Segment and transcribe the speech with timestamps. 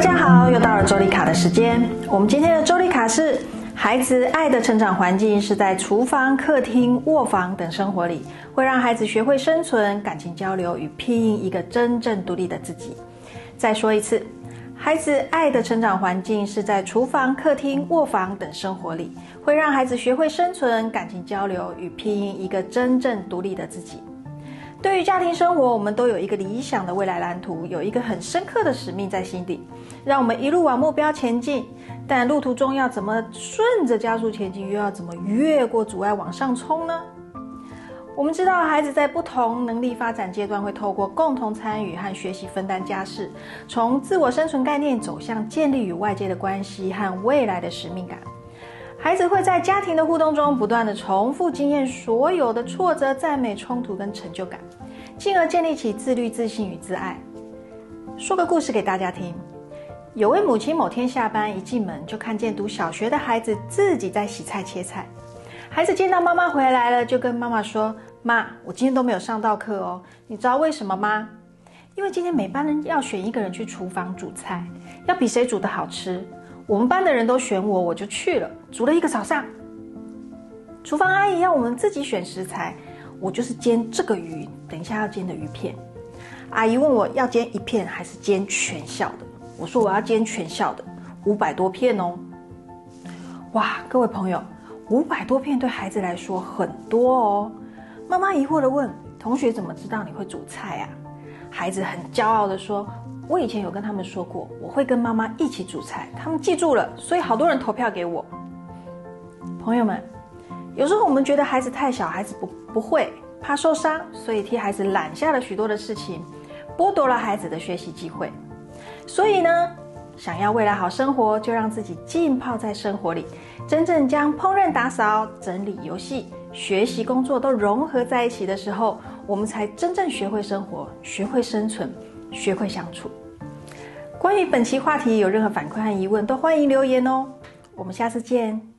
[0.00, 1.86] 大家好，又到了周丽卡的时间。
[2.08, 3.38] 我们今天的周丽卡是：
[3.74, 8.22] 孩子爱的成长环境是在厨房、客厅、卧房等生活里，
[8.54, 12.96] 会让孩子学会生存、感情交流与拼音一个真正独立的自己。
[13.58, 14.24] 再说一次，
[14.74, 19.12] 孩子爱的成长环境是在厨房、客厅、卧房等生活里，
[19.44, 24.02] 会让孩子学会生存、感情交流与拼音一个真正独立的自己。
[24.82, 29.62] 对于家庭生活，我们都有一个理想的未来蓝图，有一个很深刻的使命在心底，
[30.04, 31.66] 让我们一路往目标前进。
[32.08, 36.98] 但路途中要怎么顺着加速前进，又要怎么越过阻碍往上冲呢？
[38.16, 43.30] 我们知道，孩子在不同能力发展阶段，会透过共同参与和学习分担家事，
[43.68, 48.18] 从自我生存概念走向建立与外界的关系和未来的使命感。
[49.02, 54.60] 孩子会在家庭的互动中不断的重复经验所有的挫折、赞美、冲突跟成就感，
[55.16, 57.18] 进而建立起自律、自信与自爱。
[58.18, 59.34] 说个故事给大家听：
[60.12, 65.06] 有位母亲某天下班一进门，就看见读小学的孩子自己在洗菜切菜。
[65.70, 71.26] 孩子见到妈妈回来了，就跟妈妈说：“妈，我今天都没有上到课哦，你知道为什么吗？
[71.94, 74.62] 因为今天每班人要选一个人去厨房煮菜，
[75.06, 76.22] 要比谁煮的好吃。”
[76.70, 79.44] 我们班的人都选我，我就去了，煮了一个早上。
[80.84, 82.76] 厨房阿姨要我们自己选食材，
[83.18, 85.74] 我就是煎这个鱼，等一下要煎的鱼片。
[86.50, 89.26] 阿姨问我要煎一片还是煎全校的，
[89.58, 90.84] 我说我要煎全校的，
[91.24, 92.16] 五百多片哦。
[93.54, 94.40] 哇，各位朋友，
[94.90, 97.52] 五百多片对孩子来说很多哦。
[98.08, 100.88] 妈妈疑惑的问：同学怎么知道你会煮菜啊？
[101.50, 102.88] 孩子很骄傲的说。
[103.30, 108.26] 我以前有跟他们说过，我会跟妈妈一起煮菜，他们记住了，所以好多人投票给我。
[109.62, 110.02] 朋友们，
[110.74, 116.24] 有时候我们觉得孩子太小，孩子不不会，怕受伤，所以替孩子揽下了许多的事情，
[116.76, 118.32] 剥夺了孩子的学习机会。
[119.06, 119.48] 所以呢，
[120.16, 123.24] 想要未来好生活，就让自己浸泡在生活里，
[123.68, 131.94] 真正将烹饪、打扫、整理、游戏、学习、工作都融合在一起的时候，我们才真正学会生活，学会生存。
[132.30, 133.10] 学会相处。
[134.18, 137.26] 关于本期话题有任何反馈和疑问，都欢迎留言哦。
[137.74, 138.69] 我们下次见。